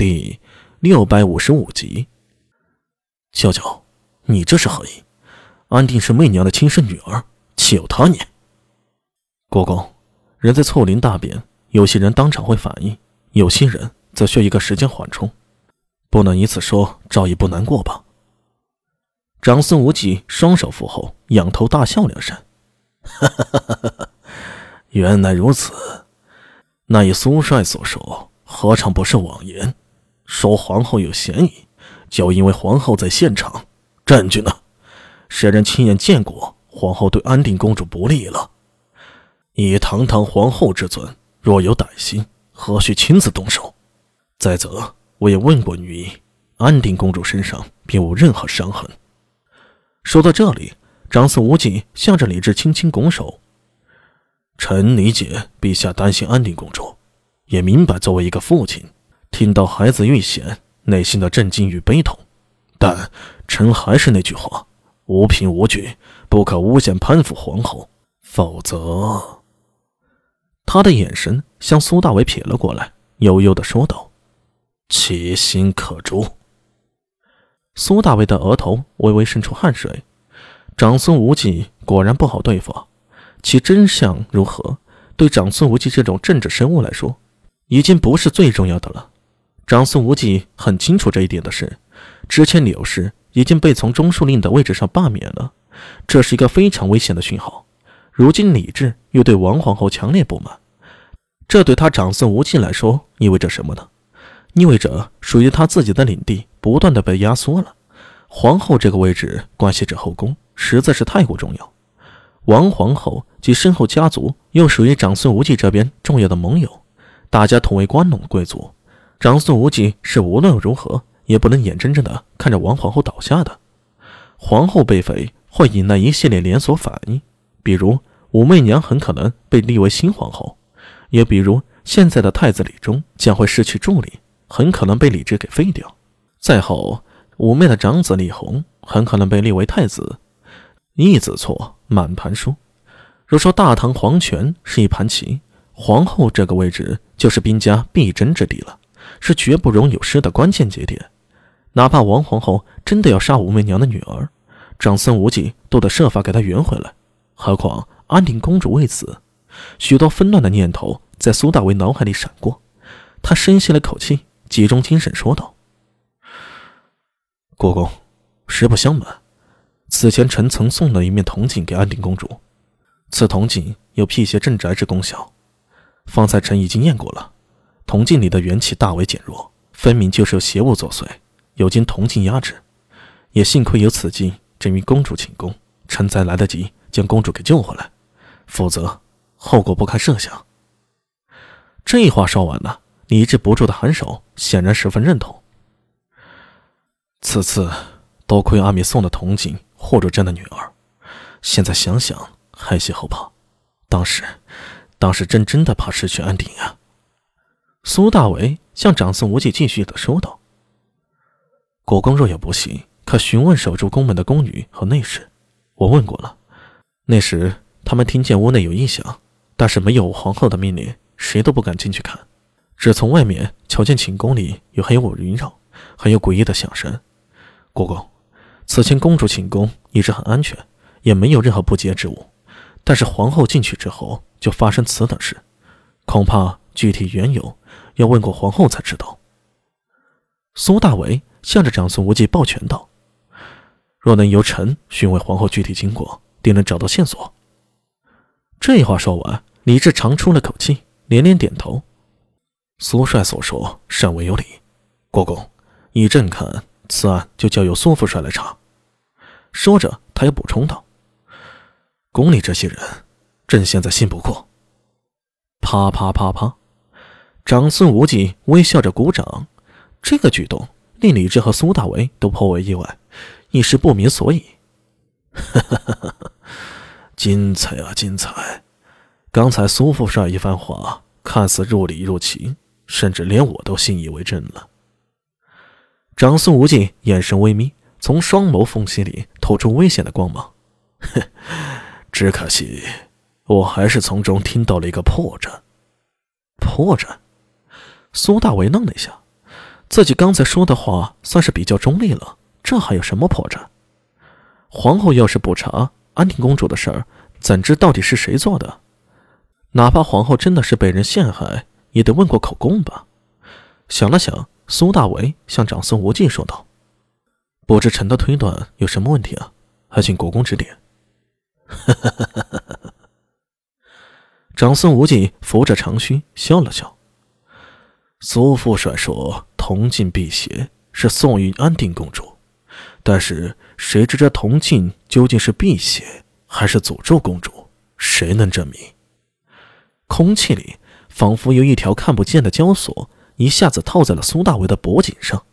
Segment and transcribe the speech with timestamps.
[0.00, 0.40] 第
[0.78, 2.08] 六百五十五集。
[3.32, 3.84] 娇娇，
[4.24, 5.04] 你这是何意？
[5.68, 7.22] 安定是媚娘的亲生女儿，
[7.54, 8.26] 岂有他念？
[9.50, 9.92] 国公，
[10.38, 12.96] 人在错林大变，有些人当场会反应，
[13.32, 15.30] 有些人则需要一个时间缓冲，
[16.08, 18.02] 不能以此说赵毅不难过吧？
[19.42, 22.34] 长孙无忌双手扶后，仰头大笑两声，
[23.02, 24.08] 哈哈哈哈哈！
[24.88, 26.06] 原来如此，
[26.86, 29.74] 那以苏帅所说，何尝不是妄言？
[30.30, 31.52] 说皇后有嫌疑，
[32.08, 33.66] 就因为皇后在现场，
[34.06, 34.58] 证据呢？
[35.28, 38.48] 谁人亲眼见过皇后对安定公主不利了？
[39.54, 43.74] 以堂堂皇后之尊，若有歹心，何须亲自动手？
[44.38, 46.12] 再则，我也问过女医，
[46.58, 48.88] 安定公主身上并无任何伤痕。
[50.04, 50.74] 说到这里，
[51.10, 53.40] 长孙无忌向着李治轻轻拱手
[54.56, 56.94] ：“臣理解陛下担心安定公主，
[57.46, 58.88] 也明白作为一个父亲，
[59.30, 62.18] 听到孩子遇险，内心的震惊与悲痛。
[62.78, 63.10] 但
[63.46, 64.66] 臣还是那句话，
[65.06, 65.96] 无凭无据，
[66.28, 67.88] 不可诬陷攀附皇后，
[68.22, 69.40] 否则……”
[70.64, 74.10] 他的眼神向苏大伟瞥了过来，悠悠的说道
[74.88, 76.26] ：“其心可诛。”
[77.74, 80.02] 苏大伟的额头微微渗出汗水。
[80.76, 82.74] 长孙无忌果然不好对付，
[83.42, 84.78] 其真相如何，
[85.16, 87.16] 对长孙无忌这种政治生物来说，
[87.66, 89.09] 已经不是最重要的了。
[89.70, 91.78] 长孙无忌很清楚这一点的是，
[92.28, 95.52] 之前柳氏已经被从中书令的位置上罢免了，
[96.08, 97.64] 这是一个非常危险的讯号。
[98.10, 100.58] 如今李治又对王皇后强烈不满，
[101.46, 103.86] 这对他长孙无忌来说意味着什么呢？
[104.54, 107.76] 意味着属于他自己的领地不断的被压缩了。
[108.26, 111.72] 皇后这个位置关系着后宫，实在是太过重要。
[112.46, 116.68] 王皇后及身后家族又属于长孙无忌这边重要的盟友，
[117.30, 118.68] 大家同为关陇贵族，
[119.20, 123.58] 长孙无忌是无论如何也不能眼睁睁的看着王皇后倒下的。
[124.38, 127.20] 皇后被废会引来一系列连锁反应，
[127.62, 127.98] 比如
[128.30, 130.56] 武媚娘很可能被立为新皇后，
[131.10, 134.14] 也比如现在的太子李忠将会失去助力。
[134.48, 135.94] 很可能被李治给废掉，
[136.40, 137.04] 再后，
[137.36, 140.18] 武媚的长子李弘很可能被立为太子。
[140.94, 142.56] 一子错，满盘输。
[143.26, 145.40] 若说大唐皇权是一盘棋，
[145.72, 148.76] 皇后这个位置就是兵家必争之地了，
[149.20, 151.10] 是绝不容有失的关键节点。
[151.74, 154.28] 哪怕王皇后真的要杀武媚娘的女儿，
[154.78, 156.92] 长孙无忌都得设法给她圆回来。
[157.34, 159.20] 何况安定公主未死，
[159.78, 162.60] 许多纷乱的念头在苏大为脑海里闪过，
[163.22, 164.20] 他深吸了口气。
[164.48, 165.54] 集中精神说道
[167.56, 167.88] ：“国公，
[168.48, 169.18] 实不相瞒，
[169.88, 172.40] 此前臣曾送了一面铜镜给安定公主。
[173.12, 175.32] 此铜镜有辟邪镇宅之功效。
[176.06, 177.30] 方才臣已经验过了，
[177.90, 181.04] 铜镜里的元气大为减弱，分明就是有邪物作祟，
[181.54, 182.62] 有经铜镜压制。
[183.32, 185.52] 也幸亏有此镜，朕与公主请功，
[185.88, 187.90] 臣才来得及将公主给救回来，
[188.46, 189.00] 否则
[189.34, 190.46] 后果不堪设想。”
[191.84, 192.78] 这话说完了。
[193.08, 195.42] 你抑制不住的颔首，显然十分认同。
[197.22, 197.68] 此次
[198.24, 200.70] 多亏阿米送的铜镜护住朕的女儿，
[201.42, 202.16] 现在想想
[202.52, 203.28] 还些后怕。
[203.88, 204.22] 当时，
[204.96, 206.76] 当时朕真的怕失去安定啊！
[207.82, 210.38] 苏大为向长孙无忌继续的说道
[211.84, 215.30] ：“国公若有不信，可询问守住宫门的宫女和内侍。
[215.74, 216.36] 我问过了，
[217.06, 219.20] 那时他们听见屋内有异响，
[219.56, 222.18] 但是没有皇后的命令，谁都不敢进去看。”
[222.76, 225.58] 只从外面瞧见寝宫里有黑雾萦绕，
[225.96, 227.00] 还有诡异的响声。
[227.72, 228.08] 国公，
[228.66, 230.58] 此前公主寝宫一直很安全，
[231.02, 232.26] 也没有任何不洁之物。
[232.84, 235.36] 但是皇后进去之后就发生此等事，
[236.06, 237.58] 恐怕具体缘由
[237.96, 239.18] 要问过皇后才知道。
[240.54, 242.88] 苏大为向着长孙无忌抱拳道
[244.00, 247.34] ：“若能由臣询问皇后具体经过，定能找到线索。”
[248.58, 251.82] 这话说完，李治长出了口气，连连点头。
[252.78, 254.44] 苏帅所说甚为有理，
[255.10, 255.50] 国公，
[255.92, 258.56] 依朕看，此案就交由苏副帅来查。
[259.52, 260.82] 说着，他又补充道
[262.10, 262.78] ：“宫里这些人，
[263.46, 264.48] 朕现在信不过。”
[265.60, 266.56] 啪啪啪啪，
[267.44, 269.46] 长孙无忌微笑着鼓掌。
[270.02, 272.98] 这个举动令李治和苏大为都颇为意外，
[273.50, 274.44] 一时不明所以。
[275.32, 276.30] 哈哈哈哈哈！
[277.16, 278.62] 精彩啊，精彩！
[279.30, 282.56] 刚才苏副帅一番话，看似入理入情。
[282.86, 284.68] 甚至连我都信以为真了。
[286.16, 290.52] 长孙无忌眼神微眯，从双眸缝隙里透出危险的光芒。
[290.98, 291.22] 哼，
[292.10, 292.82] 只可惜，
[293.44, 295.60] 我还是从中听到了一个破绽。
[296.56, 297.18] 破绽？
[298.12, 299.20] 苏大为愣了一下，
[299.88, 303.66] 自己刚才说的话算是比较中立了，这还有什么破绽？
[304.68, 307.06] 皇后要是不查安定公主的事儿，
[307.38, 308.80] 怎知到底是谁做的？
[309.72, 313.06] 哪怕皇后真的是被人陷害，也得问过口供吧？
[313.88, 316.66] 想了想，苏大为向长孙无忌说道
[317.66, 319.52] ：“不知臣的推断有什么问题啊？
[319.88, 320.76] 还请国公指点。”
[324.56, 326.96] 长孙无忌扶着长须笑了笑。
[328.22, 332.36] 苏副帅说：“铜镜辟邪是送予安定公主，
[333.02, 337.68] 但是谁知这铜镜究竟是辟邪还是诅咒公主？
[337.96, 338.78] 谁能证明？”
[340.06, 340.76] 空气里
[341.08, 345.44] 仿佛有一条看不见的胶索一下子套在了苏大为的脖颈上。